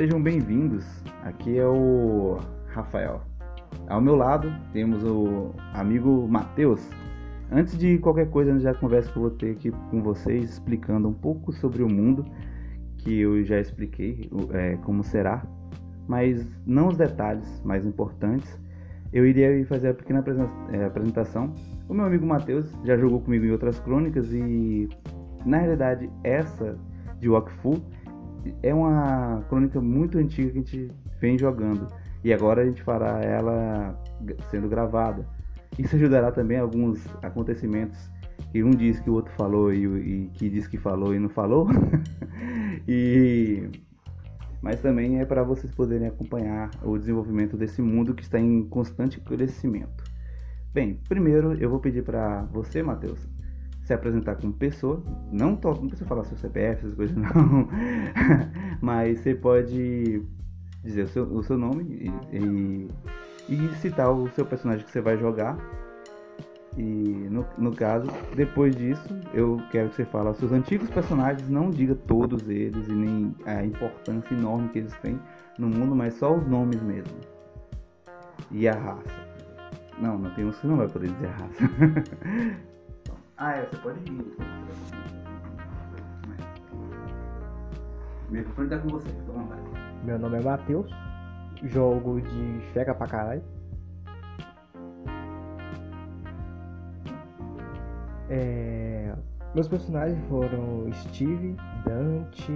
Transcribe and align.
sejam 0.00 0.18
bem-vindos. 0.18 0.86
Aqui 1.24 1.58
é 1.58 1.66
o 1.66 2.38
Rafael. 2.68 3.20
Ao 3.86 4.00
meu 4.00 4.16
lado 4.16 4.50
temos 4.72 5.04
o 5.04 5.54
amigo 5.74 6.26
Matheus. 6.26 6.80
Antes 7.52 7.76
de 7.76 7.98
qualquer 7.98 8.30
coisa, 8.30 8.58
já 8.60 8.72
conversa 8.72 9.12
que 9.12 9.18
eu 9.18 9.20
vou 9.20 9.30
ter 9.32 9.50
aqui 9.50 9.70
com 9.90 10.02
vocês 10.02 10.52
explicando 10.52 11.06
um 11.06 11.12
pouco 11.12 11.52
sobre 11.52 11.82
o 11.82 11.86
mundo 11.86 12.24
que 12.96 13.20
eu 13.20 13.44
já 13.44 13.60
expliquei 13.60 14.30
é, 14.54 14.76
como 14.76 15.04
será, 15.04 15.44
mas 16.08 16.46
não 16.66 16.88
os 16.88 16.96
detalhes 16.96 17.60
mais 17.62 17.84
importantes. 17.84 18.58
Eu 19.12 19.26
iria 19.26 19.66
fazer 19.66 19.88
a 19.88 19.94
pequena 19.94 20.24
é, 20.72 20.82
apresentação. 20.82 21.52
O 21.90 21.92
meu 21.92 22.06
amigo 22.06 22.24
Matheus 22.24 22.74
já 22.86 22.96
jogou 22.96 23.20
comigo 23.20 23.44
em 23.44 23.50
outras 23.50 23.78
crônicas 23.78 24.32
e 24.32 24.88
na 25.44 25.58
realidade 25.58 26.08
essa 26.24 26.78
de 27.18 27.28
Wakfu 27.28 27.82
é 28.62 28.74
uma 28.74 29.42
crônica 29.48 29.80
muito 29.80 30.18
antiga 30.18 30.50
que 30.50 30.58
a 30.58 30.60
gente 30.60 30.90
vem 31.20 31.38
jogando 31.38 31.86
e 32.22 32.32
agora 32.32 32.62
a 32.62 32.64
gente 32.64 32.82
fará 32.82 33.20
ela 33.22 33.98
sendo 34.50 34.68
gravada. 34.68 35.26
Isso 35.78 35.96
ajudará 35.96 36.30
também 36.30 36.58
alguns 36.58 37.04
acontecimentos 37.22 38.10
que 38.50 38.62
um 38.62 38.70
diz 38.70 39.00
que 39.00 39.08
o 39.08 39.14
outro 39.14 39.32
falou 39.34 39.72
e, 39.72 39.84
e 39.84 40.30
que 40.34 40.48
diz 40.48 40.66
que 40.66 40.76
falou 40.76 41.14
e 41.14 41.18
não 41.18 41.28
falou. 41.28 41.68
e 42.88 43.68
mas 44.62 44.80
também 44.80 45.20
é 45.20 45.24
para 45.24 45.42
vocês 45.42 45.74
poderem 45.74 46.08
acompanhar 46.08 46.70
o 46.82 46.98
desenvolvimento 46.98 47.56
desse 47.56 47.80
mundo 47.80 48.14
que 48.14 48.22
está 48.22 48.38
em 48.38 48.62
constante 48.64 49.18
crescimento. 49.18 50.04
Bem, 50.72 51.00
primeiro 51.08 51.54
eu 51.54 51.70
vou 51.70 51.80
pedir 51.80 52.04
para 52.04 52.42
você, 52.44 52.82
Matheus, 52.82 53.26
se 53.90 53.94
apresentar 53.94 54.36
como 54.36 54.52
pessoa. 54.52 55.02
Não, 55.32 55.58
não 55.62 55.88
precisa 55.88 56.06
falar 56.06 56.24
seu 56.24 56.36
CPF, 56.36 56.86
essas 56.86 56.94
coisas 56.94 57.16
não. 57.18 57.68
Mas 58.80 59.18
você 59.18 59.34
pode 59.34 60.22
dizer 60.84 61.02
o 61.02 61.08
seu, 61.08 61.24
o 61.24 61.42
seu 61.42 61.58
nome 61.58 62.12
e, 62.32 62.36
e, 62.36 62.88
e, 63.48 63.74
citar 63.76 64.12
o 64.12 64.28
seu 64.30 64.46
personagem 64.46 64.84
que 64.84 64.92
você 64.92 65.00
vai 65.00 65.18
jogar. 65.18 65.58
E 66.76 66.82
no, 66.82 67.44
no 67.58 67.74
caso, 67.74 68.06
depois 68.36 68.76
disso, 68.76 69.08
eu 69.34 69.60
quero 69.72 69.88
que 69.88 69.96
você 69.96 70.04
fale 70.04 70.32
seus 70.34 70.52
antigos 70.52 70.88
personagens, 70.88 71.48
não 71.48 71.68
diga 71.68 71.96
todos 71.96 72.48
eles 72.48 72.86
e 72.86 72.92
nem 72.92 73.34
a 73.44 73.64
importância 73.64 74.32
enorme 74.32 74.68
que 74.68 74.78
eles 74.78 74.96
têm 74.98 75.18
no 75.58 75.68
mundo, 75.68 75.96
mas 75.96 76.14
só 76.14 76.32
os 76.32 76.46
nomes 76.46 76.80
mesmo. 76.80 77.18
E 78.52 78.68
a 78.68 78.72
raça. 78.72 79.30
Não, 79.98 80.16
não 80.16 80.30
tem 80.30 80.44
uns 80.44 80.62
não 80.62 80.76
vai 80.76 80.88
poder 80.88 81.10
dizer 81.10 81.26
a 81.26 81.32
raça. 81.32 82.60
Ah, 83.42 83.52
é, 83.52 83.64
você 83.64 83.76
pode 83.78 83.98
rir. 84.00 84.36
O 88.28 88.32
microfone 88.32 88.68
tá 88.68 88.78
com 88.78 88.88
você. 88.88 89.08
Meu 90.04 90.18
nome 90.18 90.36
é 90.36 90.42
Matheus, 90.42 90.90
jogo 91.62 92.20
de 92.20 92.60
Fega 92.74 92.94
pra 92.94 93.06
caralho. 93.06 93.42
É... 98.28 99.14
Meus 99.54 99.68
personagens 99.68 100.22
foram 100.28 100.92
Steve, 100.92 101.56
Dante 101.86 102.52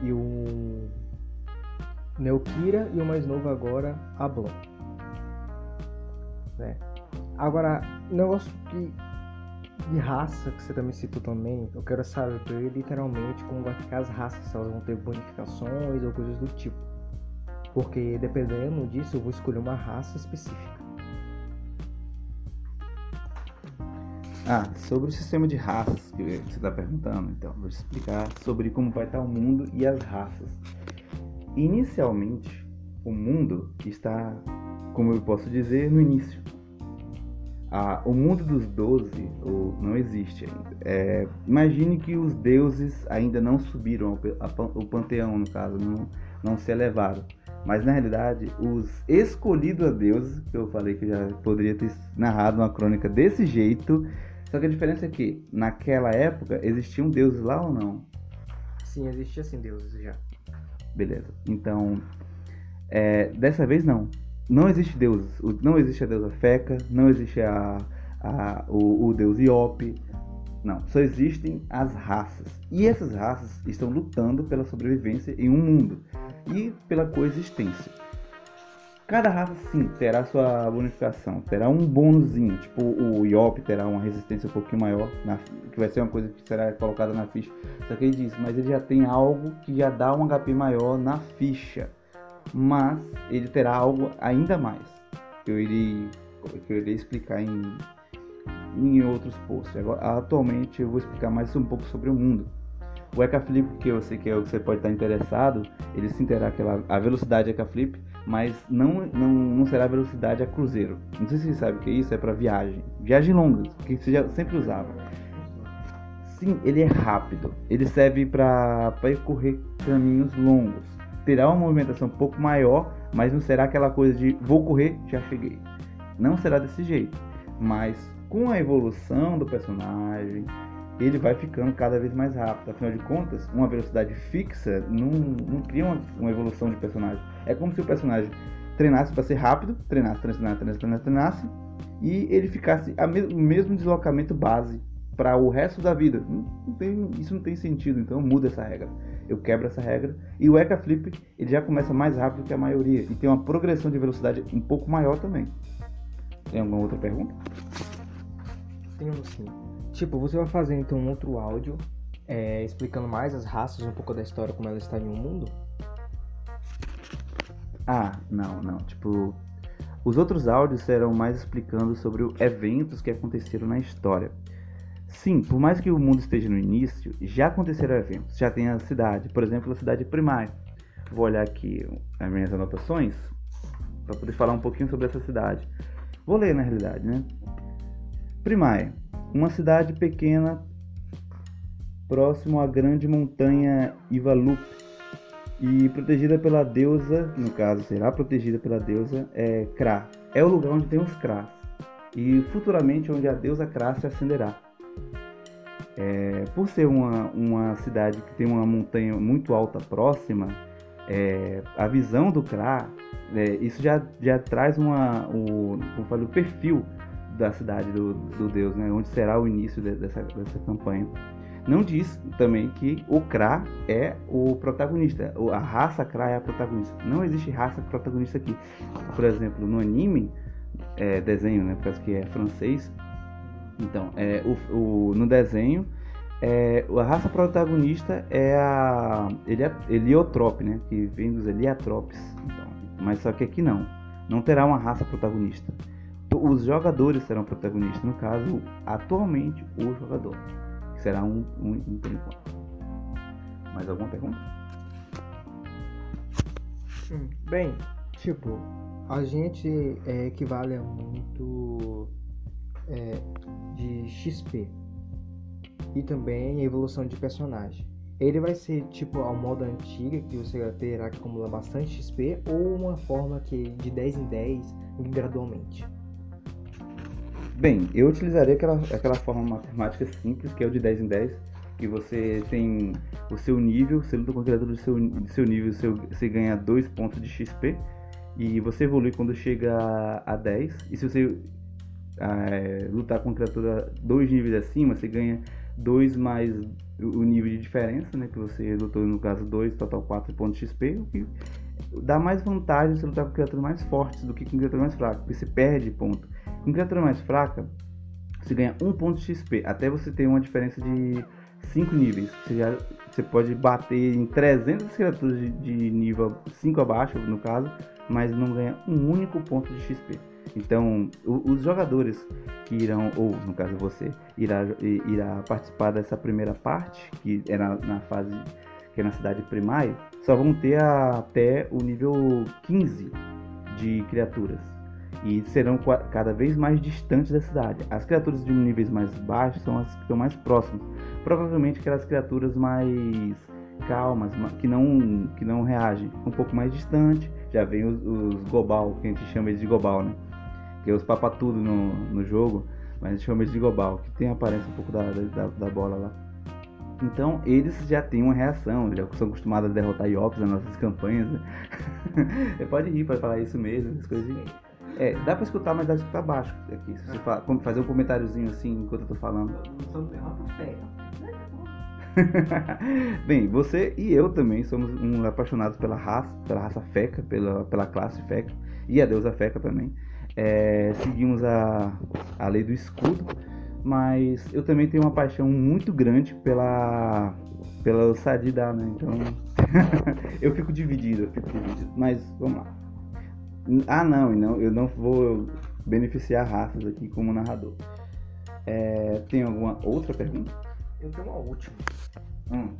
e 0.00 0.12
o 0.12 0.88
Neokira 2.20 2.88
e 2.94 3.00
o 3.00 3.04
mais 3.04 3.26
novo 3.26 3.48
agora, 3.48 3.98
Ablon. 4.16 4.48
Né? 6.56 6.78
Agora, 7.36 7.80
negócio 8.12 8.52
que 8.70 8.94
de 9.90 9.98
raça 9.98 10.50
que 10.50 10.62
você 10.62 10.72
também 10.72 10.92
citou 10.92 11.20
também, 11.20 11.68
eu 11.74 11.82
quero 11.82 12.04
saber 12.04 12.72
literalmente 12.72 13.44
como 13.44 13.62
vai 13.62 13.74
ficar 13.74 13.98
as 13.98 14.08
raças, 14.08 14.44
se 14.46 14.56
elas 14.56 14.70
vão 14.70 14.80
ter 14.80 14.96
bonificações 14.96 16.02
ou 16.02 16.12
coisas 16.12 16.36
do 16.38 16.46
tipo. 16.56 16.76
Porque 17.72 18.16
dependendo 18.18 18.86
disso 18.86 19.16
eu 19.16 19.20
vou 19.20 19.30
escolher 19.30 19.58
uma 19.58 19.74
raça 19.74 20.16
específica. 20.16 20.74
Ah, 24.46 24.64
sobre 24.76 25.08
o 25.08 25.12
sistema 25.12 25.48
de 25.48 25.56
raças 25.56 26.12
que 26.14 26.22
você 26.22 26.56
está 26.56 26.70
perguntando, 26.70 27.30
então, 27.30 27.54
vou 27.54 27.68
explicar 27.68 28.28
sobre 28.42 28.68
como 28.68 28.90
vai 28.90 29.06
estar 29.06 29.20
o 29.20 29.26
mundo 29.26 29.66
e 29.72 29.86
as 29.86 29.98
raças. 30.02 30.48
Inicialmente, 31.56 32.66
o 33.04 33.10
mundo 33.10 33.72
está, 33.86 34.36
como 34.92 35.14
eu 35.14 35.22
posso 35.22 35.48
dizer, 35.48 35.90
no 35.90 35.98
início 35.98 36.43
ah, 37.76 38.00
o 38.04 38.14
mundo 38.14 38.44
dos 38.44 38.68
doze 38.68 39.28
não 39.80 39.96
existe 39.96 40.44
ainda. 40.44 40.76
É, 40.82 41.26
imagine 41.44 41.98
que 41.98 42.14
os 42.14 42.32
deuses 42.32 43.04
ainda 43.10 43.40
não 43.40 43.58
subiram 43.58 44.16
o 44.76 44.86
panteão, 44.86 45.36
no 45.36 45.50
caso, 45.50 45.76
não, 45.76 46.08
não 46.40 46.56
se 46.56 46.70
elevaram. 46.70 47.24
Mas 47.66 47.84
na 47.84 47.90
realidade, 47.90 48.46
os 48.60 49.02
escolhidos 49.08 49.88
a 49.88 49.90
deuses, 49.90 50.38
que 50.52 50.56
eu 50.56 50.68
falei 50.68 50.94
que 50.94 51.08
já 51.08 51.26
poderia 51.42 51.74
ter 51.74 51.90
narrado 52.16 52.58
uma 52.58 52.72
crônica 52.72 53.08
desse 53.08 53.44
jeito, 53.44 54.06
só 54.52 54.60
que 54.60 54.66
a 54.66 54.68
diferença 54.68 55.06
é 55.06 55.08
que 55.08 55.44
naquela 55.52 56.10
época 56.10 56.60
existiam 56.62 57.10
deuses 57.10 57.42
lá 57.42 57.60
ou 57.60 57.72
não? 57.72 58.04
Sim, 58.84 59.08
existia 59.08 59.42
sim 59.42 59.60
deuses 59.60 60.00
já. 60.00 60.14
Beleza. 60.94 61.34
Então, 61.48 62.00
é, 62.88 63.30
dessa 63.30 63.66
vez 63.66 63.82
não 63.82 64.08
não 64.48 64.68
existe 64.68 64.96
Deus, 64.96 65.24
não 65.62 65.78
existe 65.78 66.04
a 66.04 66.06
deusa 66.06 66.30
Feca, 66.30 66.76
não 66.90 67.08
existe 67.08 67.40
a, 67.40 67.78
a, 68.20 68.64
o, 68.68 69.06
o 69.06 69.14
deus 69.14 69.38
Iope, 69.38 69.94
não, 70.62 70.82
só 70.86 71.00
existem 71.00 71.62
as 71.68 71.94
raças. 71.94 72.46
E 72.70 72.86
essas 72.86 73.14
raças 73.14 73.60
estão 73.66 73.90
lutando 73.90 74.44
pela 74.44 74.64
sobrevivência 74.64 75.34
em 75.38 75.48
um 75.48 75.58
mundo 75.58 75.98
e 76.46 76.72
pela 76.88 77.06
coexistência. 77.06 77.92
Cada 79.06 79.28
raça 79.28 79.54
sim 79.70 79.86
terá 79.98 80.24
sua 80.24 80.70
bonificação, 80.70 81.42
terá 81.42 81.68
um 81.68 81.86
bônusinho, 81.86 82.56
tipo 82.56 82.82
o 82.82 83.26
Iop 83.26 83.60
terá 83.60 83.86
uma 83.86 84.00
resistência 84.00 84.48
um 84.48 84.52
pouquinho 84.52 84.80
maior, 84.80 85.10
na, 85.26 85.38
que 85.70 85.78
vai 85.78 85.90
ser 85.90 86.00
uma 86.00 86.08
coisa 86.08 86.28
que 86.28 86.48
será 86.48 86.72
colocada 86.72 87.12
na 87.12 87.26
ficha. 87.26 87.50
Só 87.86 87.96
que 87.96 88.06
ele 88.06 88.16
diz, 88.16 88.32
mas 88.38 88.56
ele 88.56 88.68
já 88.68 88.80
tem 88.80 89.04
algo 89.04 89.50
que 89.62 89.76
já 89.76 89.90
dá 89.90 90.14
um 90.14 90.26
HP 90.26 90.54
maior 90.54 90.96
na 90.96 91.18
ficha 91.18 91.90
mas 92.54 93.00
ele 93.28 93.48
terá 93.48 93.74
algo 93.74 94.12
ainda 94.20 94.56
mais 94.56 94.78
que 95.44 95.50
eu 95.50 95.60
irei, 95.60 96.08
que 96.66 96.72
eu 96.72 96.78
irei 96.78 96.94
explicar 96.94 97.42
em, 97.42 97.76
em 98.76 99.02
outros 99.02 99.34
posts. 99.48 99.76
Agora, 99.76 100.18
atualmente 100.18 100.80
eu 100.80 100.88
vou 100.88 100.98
explicar 100.98 101.30
mais 101.30 101.54
um 101.56 101.64
pouco 101.64 101.82
sobre 101.86 102.08
o 102.08 102.14
mundo. 102.14 102.46
O 103.16 103.22
Ecaflip, 103.22 103.68
que 103.78 103.88
eu 103.88 104.00
sei 104.00 104.18
que 104.18 104.30
é 104.30 104.36
o 104.36 104.42
que 104.42 104.50
você 104.50 104.60
pode 104.60 104.78
estar 104.78 104.90
interessado, 104.90 105.62
ele 105.96 106.08
sim 106.08 106.24
terá 106.24 106.48
aquela, 106.48 106.82
a 106.88 106.98
velocidade 106.98 107.50
Ecaflip, 107.50 108.00
mas 108.26 108.54
não, 108.70 109.06
não, 109.12 109.28
não 109.28 109.66
será 109.66 109.86
velocidade 109.86 110.42
a 110.42 110.46
cruzeiro. 110.46 110.98
Não 111.20 111.26
sei 111.28 111.38
se 111.38 111.52
você 111.52 111.54
sabe 111.54 111.78
o 111.78 111.80
que 111.80 111.90
é 111.90 111.92
isso, 111.92 112.14
é 112.14 112.16
para 112.16 112.32
viagem. 112.32 112.82
Viagem 113.00 113.34
longa, 113.34 113.68
que 113.84 113.96
você 113.96 114.12
já 114.12 114.28
sempre 114.30 114.56
usava. 114.56 114.88
Sim, 116.38 116.58
ele 116.64 116.82
é 116.82 116.86
rápido. 116.86 117.54
Ele 117.70 117.86
serve 117.86 118.26
para 118.26 118.92
percorrer 119.00 119.60
caminhos 119.84 120.34
longos 120.36 120.93
terá 121.24 121.48
uma 121.48 121.56
movimentação 121.56 122.08
um 122.08 122.10
pouco 122.10 122.40
maior, 122.40 122.92
mas 123.14 123.32
não 123.32 123.40
será 123.40 123.64
aquela 123.64 123.90
coisa 123.90 124.18
de 124.18 124.36
vou 124.40 124.64
correr, 124.64 124.96
já 125.08 125.20
cheguei. 125.22 125.58
Não 126.18 126.36
será 126.36 126.58
desse 126.58 126.82
jeito. 126.82 127.16
Mas 127.60 127.96
com 128.28 128.50
a 128.50 128.58
evolução 128.58 129.38
do 129.38 129.46
personagem, 129.46 130.44
ele 131.00 131.18
vai 131.18 131.34
ficando 131.34 131.72
cada 131.72 131.98
vez 131.98 132.12
mais 132.14 132.34
rápido. 132.34 132.70
Afinal 132.70 132.92
de 132.92 132.98
contas, 133.00 133.48
uma 133.54 133.66
velocidade 133.66 134.14
fixa 134.14 134.80
não, 134.88 135.06
não 135.06 135.62
cria 135.62 135.84
uma, 135.84 136.00
uma 136.18 136.30
evolução 136.30 136.70
de 136.70 136.76
personagem. 136.76 137.22
É 137.46 137.54
como 137.54 137.72
se 137.72 137.80
o 137.80 137.84
personagem 137.84 138.30
treinasse 138.76 139.12
para 139.12 139.22
ser 139.22 139.34
rápido, 139.34 139.76
treinasse, 139.88 140.20
treinasse, 140.20 140.56
treinasse, 140.56 140.78
treinasse, 140.78 141.04
treinasse, 141.04 141.48
e 142.00 142.26
ele 142.30 142.48
ficasse 142.48 142.94
o 143.32 143.38
mesmo 143.38 143.76
deslocamento 143.76 144.34
base 144.34 144.80
para 145.16 145.36
o 145.36 145.48
resto 145.48 145.80
da 145.80 145.94
vida. 145.94 146.22
Não, 146.28 146.44
não 146.66 146.74
tem, 146.74 147.10
isso 147.18 147.34
não 147.34 147.42
tem 147.42 147.56
sentido, 147.56 148.00
então 148.00 148.20
muda 148.20 148.48
essa 148.48 148.62
regra. 148.62 148.88
Eu 149.28 149.38
quebro 149.38 149.66
essa 149.66 149.80
regra. 149.80 150.16
E 150.38 150.48
o 150.48 150.58
Eka 150.58 150.76
Flip 150.76 151.12
ele 151.38 151.50
já 151.50 151.62
começa 151.62 151.92
mais 151.94 152.16
rápido 152.16 152.44
que 152.44 152.54
a 152.54 152.58
maioria 152.58 153.02
e 153.02 153.14
tem 153.14 153.28
uma 153.28 153.42
progressão 153.42 153.90
de 153.90 153.98
velocidade 153.98 154.44
um 154.52 154.60
pouco 154.60 154.90
maior 154.90 155.18
também. 155.18 155.48
Tem 156.50 156.60
alguma 156.60 156.78
outra 156.78 156.98
pergunta? 156.98 157.34
Tenho 158.98 159.24
sim. 159.24 159.46
Tipo, 159.92 160.18
você 160.18 160.36
vai 160.36 160.46
fazer 160.46 160.74
então 160.74 160.98
um 160.98 161.08
outro 161.08 161.38
áudio 161.38 161.76
é, 162.26 162.64
explicando 162.64 163.06
mais 163.06 163.34
as 163.34 163.44
raças, 163.44 163.84
um 163.84 163.92
pouco 163.92 164.14
da 164.14 164.22
história, 164.22 164.54
como 164.54 164.68
ela 164.68 164.78
está 164.78 164.98
em 164.98 165.08
um 165.08 165.16
mundo? 165.16 165.46
Ah, 167.86 168.18
não, 168.30 168.62
não. 168.62 168.78
Tipo, 168.78 169.34
os 170.04 170.16
outros 170.16 170.48
áudios 170.48 170.82
serão 170.82 171.14
mais 171.14 171.36
explicando 171.36 171.94
sobre 171.96 172.22
eventos 172.38 173.00
que 173.00 173.10
aconteceram 173.10 173.66
na 173.66 173.78
história. 173.78 174.30
Sim, 175.14 175.42
por 175.42 175.58
mais 175.58 175.80
que 175.80 175.90
o 175.90 175.98
mundo 175.98 176.18
esteja 176.18 176.48
no 176.48 176.58
início, 176.58 177.14
já 177.20 177.46
aconteceram 177.46 177.94
eventos, 177.94 178.36
já 178.36 178.50
tem 178.50 178.68
a 178.68 178.78
cidade, 178.78 179.28
por 179.30 179.42
exemplo, 179.42 179.72
a 179.72 179.76
cidade 179.76 180.04
primária. 180.04 180.52
Vou 181.10 181.24
olhar 181.24 181.42
aqui 181.42 181.86
as 182.18 182.30
minhas 182.30 182.52
anotações 182.52 183.14
para 184.06 184.16
poder 184.16 184.32
falar 184.32 184.52
um 184.52 184.60
pouquinho 184.60 184.88
sobre 184.88 185.06
essa 185.06 185.20
cidade. 185.20 185.66
Vou 186.26 186.36
ler 186.36 186.54
na 186.54 186.62
realidade, 186.62 187.06
né? 187.06 187.24
Primaia, 188.42 188.92
uma 189.32 189.48
cidade 189.48 189.94
pequena 189.94 190.62
próximo 192.08 192.60
à 192.60 192.66
grande 192.66 193.08
montanha 193.08 193.94
Ivalup, 194.10 194.60
E 195.60 195.88
protegida 195.88 196.38
pela 196.38 196.64
deusa, 196.64 197.32
no 197.38 197.50
caso, 197.50 197.82
será 197.84 198.10
protegida 198.12 198.58
pela 198.58 198.78
deusa 198.78 199.28
é 199.32 199.64
Kra. 199.76 200.06
É 200.34 200.44
o 200.44 200.48
lugar 200.48 200.72
onde 200.72 200.86
tem 200.86 200.98
os 200.98 201.14
Kras. 201.16 201.46
E 202.14 202.42
futuramente 202.52 203.10
onde 203.10 203.26
a 203.28 203.32
deusa 203.32 203.64
Kra 203.64 203.94
se 203.94 204.06
acenderá. 204.06 204.58
É, 205.96 206.44
por 206.54 206.68
ser 206.68 206.86
uma, 206.86 207.30
uma 207.30 207.76
cidade 207.76 208.18
que 208.20 208.34
tem 208.34 208.46
uma 208.46 208.66
montanha 208.66 209.14
muito 209.14 209.54
alta 209.54 209.78
próxima, 209.78 210.48
é, 211.08 211.62
a 211.76 211.86
visão 211.86 212.30
do 212.30 212.42
Kra, 212.42 212.88
é, 213.34 213.54
isso 213.56 213.82
já, 213.82 214.02
já 214.20 214.38
traz 214.38 214.76
uma, 214.78 215.28
o, 215.28 215.78
como 215.94 216.06
falei, 216.08 216.24
o 216.24 216.28
perfil 216.28 216.84
da 217.36 217.52
cidade 217.52 217.90
do, 217.92 218.14
do 218.14 218.48
deus, 218.48 218.74
né, 218.76 218.90
onde 218.90 219.08
será 219.08 219.40
o 219.40 219.46
início 219.46 219.82
de, 219.82 219.92
dessa, 219.92 220.22
dessa 220.22 220.58
campanha. 220.60 221.06
Não 221.66 221.82
diz 221.82 222.20
também 222.36 222.68
que 222.70 223.04
o 223.08 223.20
Kra 223.22 223.64
é 223.88 224.14
o 224.28 224.54
protagonista, 224.56 225.32
a 225.52 225.58
raça 225.58 226.04
Kra 226.04 226.30
é 226.30 226.36
a 226.36 226.40
protagonista. 226.40 226.94
Não 227.04 227.24
existe 227.24 227.50
raça 227.50 227.80
protagonista 227.82 228.36
aqui. 228.36 228.54
Por 229.16 229.24
exemplo, 229.24 229.66
no 229.66 229.80
anime, 229.80 230.30
é, 230.96 231.20
desenho, 231.20 231.64
né, 231.64 231.76
porque 231.82 232.00
que 232.00 232.14
é 232.16 232.26
francês, 232.26 232.92
então, 233.78 234.10
é, 234.16 234.42
o, 234.44 235.10
o, 235.10 235.14
no 235.14 235.26
desenho, 235.26 235.86
é, 236.40 236.84
a 236.98 237.02
raça 237.02 237.28
protagonista 237.28 238.24
é 238.30 238.56
a 238.56 239.28
Heliotrope, 239.88 240.62
né? 240.62 240.80
Que 240.88 241.06
vem 241.06 241.32
dos 241.32 241.46
Heliotropes. 241.46 242.18
Então, 242.44 242.68
mas 243.00 243.20
só 243.20 243.32
que 243.32 243.44
aqui 243.44 243.62
não. 243.62 243.86
Não 244.28 244.42
terá 244.42 244.64
uma 244.64 244.78
raça 244.78 245.04
protagonista. 245.04 245.72
Os 246.34 246.64
jogadores 246.64 247.22
serão 247.24 247.44
protagonistas. 247.44 248.02
No 248.02 248.14
caso, 248.14 248.60
atualmente, 248.84 249.64
o 249.78 249.94
jogador. 249.94 250.36
Que 250.94 251.02
será 251.02 251.22
um, 251.22 251.44
um, 251.60 251.82
um 251.86 251.98
por 251.98 252.12
enquanto. 252.12 252.54
Mais 253.74 253.88
alguma 253.88 254.08
pergunta? 254.08 254.38
Bem, 257.48 257.74
tipo, 258.18 258.58
a 259.08 259.22
gente 259.24 259.98
é, 260.06 260.26
equivale 260.26 260.74
a 260.76 260.82
muito 260.82 262.08
é, 262.88 263.20
de 263.76 264.08
XP 264.08 264.68
e 265.94 266.02
também 266.02 266.60
a 266.60 266.62
evolução 266.64 267.06
de 267.06 267.16
personagem. 267.16 267.86
Ele 268.20 268.38
vai 268.38 268.54
ser 268.54 268.84
tipo 268.88 269.18
ao 269.20 269.34
modo 269.34 269.64
antiga, 269.64 270.20
que 270.20 270.36
você 270.36 270.60
terá 270.78 271.10
que 271.10 271.18
acumular 271.18 271.48
bastante 271.48 272.00
XP, 272.00 272.38
ou 272.48 272.74
uma 272.74 272.96
forma 272.96 273.40
que 273.40 273.70
de 273.70 273.90
10 273.90 274.16
em 274.16 274.24
10 274.26 274.74
gradualmente? 275.10 275.84
Bem, 277.56 277.88
eu 277.94 278.08
utilizaria 278.08 278.54
aquela, 278.54 278.80
aquela 278.92 279.14
forma 279.14 279.42
matemática 279.42 280.06
simples, 280.06 280.52
que 280.54 280.62
é 280.62 280.66
o 280.66 280.70
de 280.70 280.78
10 280.78 281.00
em 281.00 281.06
10, 281.06 281.32
que 281.78 281.88
você 281.88 282.42
tem 282.50 282.92
o 283.30 283.36
seu 283.36 283.58
nível, 283.58 284.02
você 284.02 284.16
luta 284.16 284.32
com 284.32 284.40
a 284.40 284.44
criatura 284.44 284.72
do 284.72 284.76
seu, 284.76 284.94
do 284.98 285.28
seu 285.28 285.44
nível, 285.44 285.72
seu, 285.72 285.96
você 285.96 286.28
ganha 286.28 286.56
2 286.56 286.88
pontos 286.88 287.20
de 287.20 287.28
XP, 287.28 287.76
e 288.36 288.60
você 288.60 288.84
evolui 288.84 289.12
quando 289.12 289.34
chega 289.34 290.22
a 290.24 290.36
10, 290.36 290.76
e 290.90 290.96
se 290.96 291.08
você 291.08 291.36
é, 292.18 292.88
lutar 292.90 293.20
com 293.20 293.34
criatura 293.34 293.92
dois 294.00 294.30
níveis 294.30 294.54
acima, 294.54 294.94
você 294.94 295.08
ganha 295.08 295.40
2 295.76 296.16
mais 296.16 296.54
o 297.00 297.24
nível 297.24 297.50
de 297.50 297.58
diferença, 297.58 298.16
né? 298.16 298.28
Que 298.32 298.38
você 298.38 298.76
lutou 298.76 299.02
no 299.02 299.18
caso 299.18 299.44
2, 299.44 299.74
total 299.74 300.02
4 300.02 300.32
pontos 300.34 300.58
XP, 300.58 300.96
o 300.96 301.06
que 301.06 301.26
dá 302.02 302.18
mais 302.18 302.42
vantagem 302.42 302.96
você 302.96 303.06
lutar 303.06 303.24
com 303.24 303.32
criaturas 303.32 303.62
mais 303.62 303.82
fortes 303.82 304.22
do 304.24 304.32
que 304.32 304.44
com 304.44 304.56
criaturas 304.56 304.80
mais 304.80 304.94
fracas, 304.94 305.18
porque 305.18 305.34
você 305.34 305.46
perde 305.46 305.90
ponto. 305.90 306.28
Com 306.62 306.72
criatura 306.72 307.00
mais 307.00 307.20
fraca, 307.20 307.66
você 308.40 308.54
ganha 308.54 308.76
1 308.80 308.86
um 308.86 308.92
ponto 308.92 309.20
XP, 309.20 309.62
até 309.66 309.90
você 309.90 310.12
ter 310.12 310.26
uma 310.26 310.40
diferença 310.40 310.80
de 310.80 311.24
5 311.72 311.94
níveis. 311.94 312.30
Você, 312.44 312.56
já, 312.56 312.76
você 313.10 313.22
pode 313.22 313.54
bater 313.54 314.14
em 314.14 314.26
300 314.26 314.86
criaturas 314.94 315.40
de, 315.40 315.50
de 315.50 315.90
nível 315.90 316.36
5 316.60 316.80
abaixo, 316.80 317.18
no 317.18 317.38
caso, 317.38 317.70
mas 318.08 318.30
não 318.30 318.52
ganha 318.52 318.76
um 318.86 319.10
único 319.10 319.40
ponto 319.40 319.72
de 319.72 319.80
XP. 319.80 320.33
Então, 320.56 321.10
os 321.24 321.62
jogadores 321.62 322.24
que 322.66 322.76
irão, 322.76 323.10
ou 323.16 323.30
no 323.46 323.54
caso 323.54 323.76
você, 323.76 324.10
irá, 324.36 324.64
irá 324.80 325.42
participar 325.48 325.90
dessa 325.90 326.16
primeira 326.16 326.54
parte, 326.54 327.10
que 327.22 327.42
é 327.48 327.58
na, 327.58 327.76
na 327.76 328.00
fase 328.00 328.32
que 328.94 329.00
é 329.00 329.04
na 329.04 329.10
cidade 329.10 329.42
primária, 329.42 329.94
só 330.22 330.34
vão 330.36 330.54
ter 330.54 330.80
até 330.80 331.66
o 331.70 331.78
nível 331.82 332.44
15 332.62 333.10
de 333.76 334.02
criaturas. 334.08 334.60
E 335.24 335.42
serão 335.46 335.78
cada 336.10 336.32
vez 336.32 336.56
mais 336.56 336.80
distantes 336.80 337.32
da 337.32 337.40
cidade. 337.40 337.84
As 337.90 338.04
criaturas 338.04 338.44
de 338.44 338.52
níveis 338.52 338.90
mais 338.90 339.10
baixos 339.20 339.62
são 339.62 339.78
as 339.78 339.92
que 339.94 340.02
estão 340.02 340.16
mais 340.16 340.34
próximas. 340.36 340.82
Provavelmente 341.24 341.80
aquelas 341.80 342.04
criaturas 342.04 342.54
mais 342.54 343.34
calmas, 343.88 344.30
que 344.58 344.68
não, 344.68 345.26
que 345.36 345.44
não 345.44 345.62
reagem. 345.62 346.10
Um 346.26 346.30
pouco 346.30 346.54
mais 346.54 346.72
distante, 346.72 347.30
já 347.52 347.64
vem 347.64 347.84
os, 347.84 348.04
os 348.04 348.34
Gobal, 348.50 348.96
que 349.00 349.08
a 349.08 349.10
gente 349.10 349.24
chama 349.32 349.52
de 349.52 349.66
Gobal, 349.66 350.02
né? 350.02 350.14
Que 350.84 350.92
os 350.92 351.02
papatudo 351.02 351.58
no, 351.58 351.94
no 352.10 352.24
jogo, 352.24 352.66
mas 353.00 353.22
chama 353.22 353.44
de 353.44 353.58
global, 353.58 353.98
que 353.98 354.10
tem 354.12 354.28
a 354.28 354.32
aparência 354.32 354.68
um 354.70 354.74
pouco 354.74 354.92
da, 354.92 355.02
da, 355.10 355.46
da 355.48 355.70
bola 355.70 355.96
lá. 355.96 356.24
Então 357.02 357.40
eles 357.44 357.76
já 357.88 358.00
têm 358.00 358.22
uma 358.22 358.34
reação, 358.34 358.94
já 358.94 359.06
são 359.14 359.28
acostumados 359.28 359.70
a 359.70 359.74
derrotar 359.74 360.08
Iops 360.08 360.38
nas 360.38 360.50
nossas 360.50 360.76
campanhas. 360.76 361.28
Né? 361.30 361.40
pode 362.70 362.90
rir 362.90 363.04
para 363.04 363.16
falar 363.16 363.38
isso 363.40 363.58
mesmo, 363.58 363.98
as 363.98 364.06
coisas. 364.06 364.36
É, 364.96 365.14
dá 365.24 365.34
pra 365.34 365.42
escutar, 365.42 365.74
mas 365.74 365.86
dá 365.86 365.94
pra 365.94 366.02
escutar 366.02 366.22
baixo 366.22 366.54
aqui. 366.72 366.96
Se 366.98 367.06
você 367.06 367.18
fala, 367.18 367.44
fazer 367.60 367.80
um 367.80 367.84
comentáriozinho 367.84 368.48
assim 368.50 368.84
enquanto 368.84 369.02
eu 369.02 369.08
tô 369.08 369.14
falando. 369.16 369.52
Bem, 373.26 373.48
você 373.48 373.92
e 373.98 374.12
eu 374.12 374.28
também 374.28 374.62
somos 374.62 374.94
um 375.02 375.26
apaixonados 375.26 375.76
pela 375.76 375.96
raça, 375.96 376.32
pela 376.46 376.60
raça 376.60 376.80
Feca, 376.92 377.22
pela, 377.22 377.64
pela 377.64 377.86
classe 377.86 378.22
Feca 378.28 378.54
e 378.88 379.02
a 379.02 379.06
deusa 379.06 379.32
Feca 379.32 379.58
também 379.58 379.92
é, 380.36 380.92
seguimos 381.02 381.44
a, 381.44 381.92
a 382.38 382.48
lei 382.48 382.64
do 382.64 382.72
escudo, 382.72 383.26
mas 383.82 384.46
eu 384.52 384.62
também 384.62 384.88
tenho 384.88 385.02
uma 385.02 385.12
paixão 385.12 385.48
muito 385.48 385.92
grande 385.92 386.34
pela 386.36 387.34
pela 387.82 388.14
Sadida, 388.14 388.72
né? 388.72 388.90
Então 388.96 389.10
eu 390.40 390.54
fico 390.54 390.72
dividido, 390.72 391.24
eu 391.24 391.30
fico 391.30 391.50
dividido. 391.50 391.92
Mas 391.96 392.24
vamos 392.40 392.58
lá. 392.58 392.76
Ah, 393.86 394.02
não, 394.02 394.32
não, 394.32 394.60
eu 394.60 394.70
não 394.70 394.86
vou 394.86 395.48
beneficiar 395.86 396.46
raças 396.46 396.84
aqui 396.86 397.08
como 397.08 397.32
narrador. 397.32 397.74
É, 398.66 399.22
tem 399.28 399.42
alguma 399.42 399.78
outra 399.84 400.14
pergunta? 400.14 400.52
Eu 401.00 401.10
tenho 401.10 401.28
uma 401.28 401.36
última. 401.36 401.76
Hum. 402.50 402.70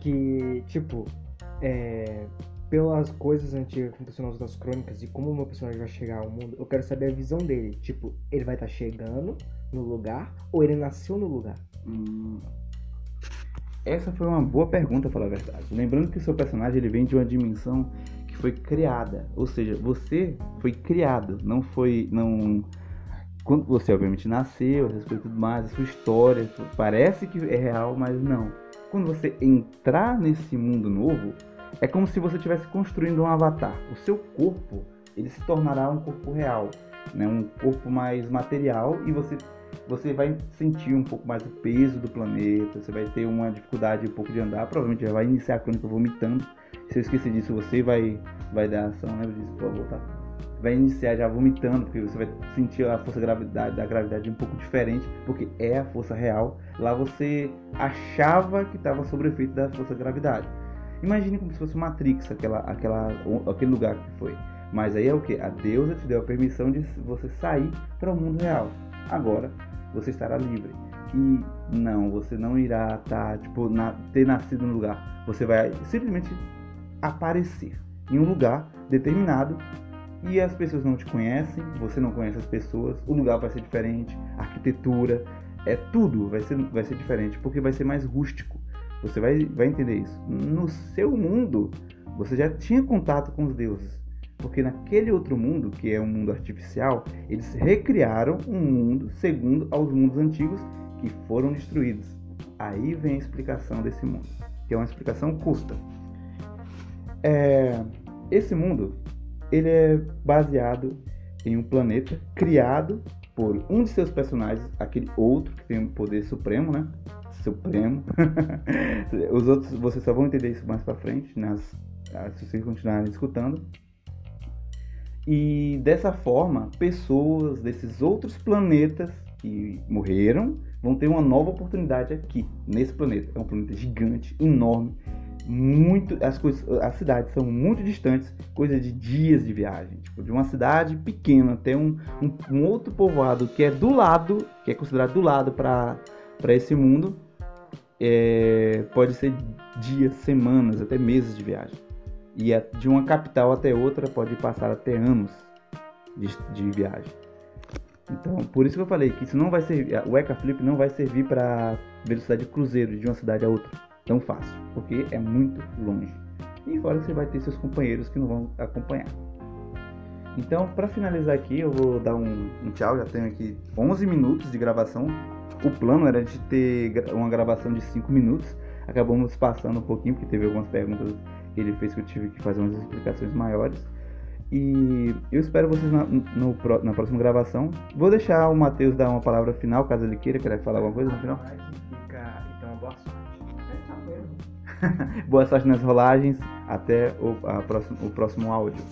Que, 0.00 0.62
tipo, 0.66 1.06
é, 1.62 2.26
pelas 2.74 3.08
coisas 3.12 3.54
antigas 3.54 3.90
que 3.90 3.94
aconteceram 3.94 4.36
nas 4.36 4.56
crônicas 4.56 5.00
e 5.00 5.06
como 5.06 5.30
o 5.30 5.34
meu 5.36 5.46
personagem 5.46 5.78
vai 5.78 5.86
chegar 5.86 6.18
ao 6.18 6.28
mundo, 6.28 6.56
eu 6.58 6.66
quero 6.66 6.82
saber 6.82 7.12
a 7.12 7.14
visão 7.14 7.38
dele. 7.38 7.78
Tipo, 7.80 8.12
ele 8.32 8.42
vai 8.42 8.56
estar 8.56 8.66
tá 8.66 8.72
chegando 8.72 9.36
no 9.72 9.80
lugar 9.80 10.34
ou 10.50 10.64
ele 10.64 10.74
nasceu 10.74 11.16
no 11.16 11.28
lugar? 11.28 11.54
Hum. 11.86 12.40
Essa 13.84 14.10
foi 14.10 14.26
uma 14.26 14.42
boa 14.42 14.66
pergunta, 14.66 15.08
falar 15.08 15.26
a 15.26 15.28
verdade. 15.28 15.66
Lembrando 15.70 16.10
que 16.10 16.18
seu 16.18 16.34
personagem 16.34 16.78
ele 16.78 16.88
vem 16.88 17.04
de 17.04 17.14
uma 17.14 17.24
dimensão 17.24 17.92
que 18.26 18.36
foi 18.38 18.50
criada, 18.50 19.24
ou 19.36 19.46
seja, 19.46 19.76
você 19.76 20.36
foi 20.58 20.72
criado, 20.72 21.38
não 21.44 21.62
foi, 21.62 22.08
não 22.10 22.64
quando 23.44 23.62
você 23.66 23.92
obviamente 23.92 24.26
nasceu, 24.26 24.88
coisas 24.88 25.04
tudo 25.04 25.30
mais, 25.30 25.66
a 25.66 25.68
sua 25.68 25.84
história 25.84 26.50
parece 26.76 27.28
que 27.28 27.38
é 27.38 27.56
real, 27.56 27.94
mas 27.96 28.20
não. 28.20 28.50
Quando 28.90 29.06
você 29.06 29.36
entrar 29.40 30.18
nesse 30.18 30.56
mundo 30.56 30.90
novo, 30.90 31.34
é 31.80 31.86
como 31.86 32.06
se 32.06 32.20
você 32.20 32.36
estivesse 32.36 32.66
construindo 32.68 33.22
um 33.22 33.26
avatar. 33.26 33.74
O 33.92 33.96
seu 33.96 34.16
corpo 34.16 34.84
ele 35.16 35.28
se 35.28 35.40
tornará 35.42 35.90
um 35.90 36.00
corpo 36.00 36.32
real, 36.32 36.70
né? 37.14 37.26
um 37.26 37.44
corpo 37.60 37.90
mais 37.90 38.28
material 38.28 38.98
e 39.06 39.12
você 39.12 39.36
você 39.88 40.12
vai 40.12 40.36
sentir 40.52 40.94
um 40.94 41.02
pouco 41.02 41.26
mais 41.26 41.42
o 41.42 41.48
peso 41.48 41.98
do 41.98 42.08
planeta, 42.08 42.80
você 42.80 42.92
vai 42.92 43.04
ter 43.06 43.26
uma 43.26 43.50
dificuldade 43.50 44.06
um 44.06 44.10
pouco 44.10 44.32
de 44.32 44.40
andar, 44.40 44.66
provavelmente 44.66 45.04
já 45.04 45.12
vai 45.12 45.24
iniciar 45.24 45.56
a 45.56 45.58
crônica 45.58 45.86
vomitando. 45.86 46.46
Se 46.90 46.98
eu 46.98 47.02
esquecer 47.02 47.32
disso, 47.32 47.52
você 47.52 47.82
vai 47.82 48.18
vai 48.52 48.68
dar 48.68 48.86
ação, 48.86 49.10
lembra 49.10 49.32
disso, 49.32 49.52
por 49.58 49.74
favor? 49.74 50.00
Vai 50.62 50.74
iniciar 50.74 51.16
já 51.16 51.28
vomitando, 51.28 51.84
porque 51.84 52.00
você 52.00 52.16
vai 52.16 52.28
sentir 52.54 52.86
a 52.86 52.98
força 52.98 53.20
gravidade, 53.20 53.76
da 53.76 53.84
gravidade 53.84 54.30
um 54.30 54.34
pouco 54.34 54.56
diferente, 54.56 55.06
porque 55.26 55.48
é 55.58 55.78
a 55.78 55.84
força 55.86 56.14
real. 56.14 56.58
Lá 56.78 56.94
você 56.94 57.50
achava 57.74 58.64
que 58.64 58.76
estava 58.76 59.04
sob 59.04 59.28
efeito 59.28 59.52
da 59.52 59.68
força 59.70 59.92
da 59.92 59.98
gravidade. 59.98 60.48
Imagine 61.04 61.36
como 61.36 61.52
se 61.52 61.58
fosse 61.58 61.76
Matrix, 61.76 62.30
aquela, 62.30 62.60
aquela, 62.60 63.08
aquele 63.46 63.70
lugar 63.70 63.94
que 63.94 64.10
foi. 64.18 64.34
Mas 64.72 64.96
aí 64.96 65.06
é 65.06 65.12
o 65.12 65.20
que? 65.20 65.38
A 65.38 65.50
deusa 65.50 65.94
te 65.96 66.06
deu 66.06 66.20
a 66.20 66.24
permissão 66.24 66.70
de 66.70 66.80
você 67.04 67.28
sair 67.40 67.70
para 68.00 68.10
o 68.10 68.16
mundo 68.16 68.42
real. 68.42 68.70
Agora 69.10 69.50
você 69.92 70.10
estará 70.10 70.38
livre. 70.38 70.70
E 71.12 71.44
não, 71.76 72.10
você 72.10 72.38
não 72.38 72.58
irá 72.58 72.96
tá, 73.06 73.36
tipo, 73.36 73.68
na, 73.68 73.94
ter 74.14 74.26
nascido 74.26 74.66
no 74.66 74.72
lugar. 74.72 75.24
Você 75.26 75.44
vai 75.44 75.72
simplesmente 75.84 76.30
aparecer 77.02 77.78
em 78.10 78.18
um 78.18 78.24
lugar 78.24 78.66
determinado 78.88 79.58
e 80.22 80.40
as 80.40 80.54
pessoas 80.54 80.84
não 80.84 80.96
te 80.96 81.04
conhecem, 81.04 81.62
você 81.78 82.00
não 82.00 82.12
conhece 82.12 82.38
as 82.38 82.46
pessoas, 82.46 82.96
o 83.06 83.12
lugar 83.12 83.36
vai 83.36 83.50
ser 83.50 83.60
diferente, 83.60 84.16
a 84.38 84.42
arquitetura, 84.42 85.22
é 85.66 85.76
tudo 85.76 86.28
vai 86.30 86.40
ser, 86.40 86.56
vai 86.56 86.82
ser 86.82 86.96
diferente, 86.96 87.38
porque 87.40 87.60
vai 87.60 87.74
ser 87.74 87.84
mais 87.84 88.06
rústico. 88.06 88.58
Você 89.04 89.20
vai, 89.20 89.44
vai 89.44 89.66
entender 89.66 89.96
isso. 89.98 90.20
No 90.26 90.68
seu 90.68 91.14
mundo, 91.16 91.70
Você 92.16 92.36
já 92.36 92.48
tinha 92.48 92.82
contato 92.82 93.32
com 93.32 93.44
os 93.44 93.54
deuses. 93.54 94.00
Porque 94.38 94.62
naquele 94.62 95.10
outro 95.10 95.36
mundo, 95.36 95.70
que 95.70 95.92
é 95.92 96.00
um 96.00 96.06
mundo 96.06 96.30
artificial, 96.30 97.04
eles 97.28 97.54
recriaram 97.54 98.38
um 98.46 98.60
mundo 98.60 99.10
segundo 99.10 99.66
aos 99.70 99.92
mundos 99.92 100.16
antigos 100.16 100.60
que 101.00 101.08
foram 101.26 101.52
destruídos. 101.52 102.06
Aí 102.58 102.94
vem 102.94 103.16
a 103.16 103.18
explicação 103.18 103.82
desse 103.82 104.06
mundo, 104.06 104.28
que 104.68 104.74
é 104.74 104.76
uma 104.76 104.84
explicação 104.84 105.36
curta. 105.38 105.74
É, 107.22 107.84
esse 108.30 108.54
mundo 108.54 108.94
ele 109.50 109.68
é 109.68 109.96
baseado 110.24 110.96
em 111.44 111.56
um 111.56 111.62
planeta 111.62 112.20
criado 112.34 113.02
por 113.34 113.64
um 113.68 113.82
de 113.82 113.90
seus 113.90 114.10
personagens, 114.10 114.68
aquele 114.78 115.10
outro 115.16 115.54
que 115.54 115.64
tem 115.64 115.78
um 115.78 115.88
poder 115.88 116.24
supremo, 116.24 116.72
né? 116.72 116.86
Supremo. 117.42 118.04
Os 119.32 119.48
outros 119.48 119.72
vocês 119.72 120.04
só 120.04 120.12
vão 120.12 120.26
entender 120.26 120.50
isso 120.50 120.66
mais 120.66 120.82
pra 120.82 120.94
frente, 120.94 121.38
nas, 121.38 121.60
se 122.36 122.46
vocês 122.46 122.64
continuarem 122.64 123.10
escutando. 123.10 123.60
E 125.26 125.80
dessa 125.82 126.12
forma, 126.12 126.70
pessoas 126.78 127.60
desses 127.60 128.02
outros 128.02 128.36
planetas 128.36 129.10
que 129.38 129.80
morreram 129.88 130.58
vão 130.82 130.94
ter 130.94 131.08
uma 131.08 131.22
nova 131.22 131.50
oportunidade 131.50 132.12
aqui, 132.12 132.46
nesse 132.66 132.92
planeta. 132.92 133.32
É 133.34 133.38
um 133.38 133.44
planeta 133.44 133.74
gigante, 133.74 134.36
enorme, 134.38 134.94
muito 135.46 136.18
as 136.24 136.38
coisas 136.38 136.66
as 136.80 136.94
cidades 136.96 137.32
são 137.32 137.44
muito 137.44 137.82
distantes 137.82 138.32
coisa 138.54 138.78
de 138.80 138.90
dias 138.90 139.44
de 139.44 139.52
viagem. 139.52 139.98
Tipo 139.98 140.22
de 140.22 140.32
uma 140.32 140.44
cidade 140.44 140.96
pequena 140.96 141.52
até 141.52 141.76
um, 141.76 141.98
um, 142.20 142.36
um 142.50 142.64
outro 142.64 142.92
povoado 142.92 143.46
que 143.46 143.62
é 143.62 143.70
do 143.70 143.94
lado 143.94 144.38
que 144.64 144.70
é 144.70 144.74
considerado 144.74 145.12
do 145.12 145.20
lado 145.20 145.52
para 145.52 145.96
para 146.40 146.54
esse 146.54 146.74
mundo 146.74 147.16
é, 148.00 148.84
pode 148.92 149.14
ser 149.14 149.32
dias 149.76 150.14
semanas 150.16 150.80
até 150.80 150.98
meses 150.98 151.36
de 151.36 151.44
viagem. 151.44 151.78
E 152.36 152.50
de 152.78 152.88
uma 152.88 153.04
capital 153.04 153.52
até 153.52 153.72
outra 153.72 154.08
pode 154.08 154.34
passar 154.36 154.70
até 154.70 154.96
anos 154.96 155.30
de, 156.16 156.26
de 156.52 156.70
viagem. 156.70 157.12
Então 158.10 158.36
por 158.36 158.66
isso 158.66 158.76
que 158.76 158.82
eu 158.82 158.86
falei 158.86 159.10
que 159.10 159.24
isso 159.24 159.36
não 159.36 159.50
vai 159.50 159.60
servir 159.60 160.02
o 160.06 160.16
Eka 160.16 160.34
Flip 160.34 160.62
não 160.62 160.76
vai 160.76 160.88
servir 160.88 161.24
para 161.24 161.78
velocidade 162.04 162.44
de 162.44 162.50
cruzeiro 162.50 162.98
de 162.98 163.06
uma 163.06 163.14
cidade 163.14 163.44
a 163.44 163.48
outra 163.48 163.70
tão 164.04 164.20
fácil, 164.20 164.54
porque 164.74 165.06
é 165.10 165.18
muito 165.18 165.60
longe. 165.78 166.12
E 166.66 166.78
fora 166.80 166.98
que 166.98 167.06
você 167.06 167.12
vai 167.12 167.26
ter 167.26 167.40
seus 167.40 167.56
companheiros 167.56 168.08
que 168.08 168.18
não 168.18 168.26
vão 168.26 168.50
acompanhar. 168.58 169.06
Então, 170.36 170.68
para 170.74 170.88
finalizar 170.88 171.34
aqui, 171.34 171.60
eu 171.60 171.70
vou 171.70 172.00
dar 172.00 172.14
um, 172.14 172.50
um, 172.64 172.70
tchau. 172.72 172.96
Já 172.96 173.04
tenho 173.04 173.26
aqui 173.26 173.56
11 173.76 174.06
minutos 174.06 174.50
de 174.50 174.58
gravação. 174.58 175.06
O 175.64 175.70
plano 175.70 176.06
era 176.06 176.24
de 176.24 176.38
ter 176.40 177.04
uma 177.12 177.28
gravação 177.28 177.72
de 177.72 177.80
5 177.80 178.10
minutos. 178.10 178.56
Acabamos 178.88 179.36
passando 179.36 179.78
um 179.78 179.82
pouquinho, 179.82 180.14
porque 180.14 180.26
teve 180.26 180.46
algumas 180.46 180.66
perguntas 180.68 181.14
que 181.54 181.60
ele 181.60 181.72
fez 181.74 181.94
que 181.94 182.00
eu 182.00 182.04
tive 182.04 182.30
que 182.30 182.42
fazer 182.42 182.60
umas 182.60 182.76
explicações 182.76 183.32
maiores. 183.32 183.86
E 184.50 185.14
eu 185.30 185.40
espero 185.40 185.68
vocês 185.68 185.90
na, 185.90 186.04
no, 186.04 186.56
na 186.82 186.92
próxima 186.92 187.18
gravação. 187.18 187.70
Vou 187.96 188.10
deixar 188.10 188.48
o 188.48 188.56
Matheus 188.56 188.94
dar 188.94 189.10
uma 189.10 189.20
palavra 189.20 189.52
final, 189.54 189.84
caso 189.84 190.04
ele 190.04 190.16
queira. 190.16 190.38
Quer 190.38 190.60
falar 190.62 190.78
alguma 190.78 190.94
coisa 190.94 191.10
no 191.10 191.18
final? 191.18 191.40
Boa 195.28 195.46
sorte 195.46 195.66
nas 195.66 195.82
rolagens. 195.82 196.38
Até 196.68 197.12
o, 197.20 197.36
próximo, 197.66 197.98
o 198.02 198.10
próximo 198.10 198.52
áudio. 198.52 198.82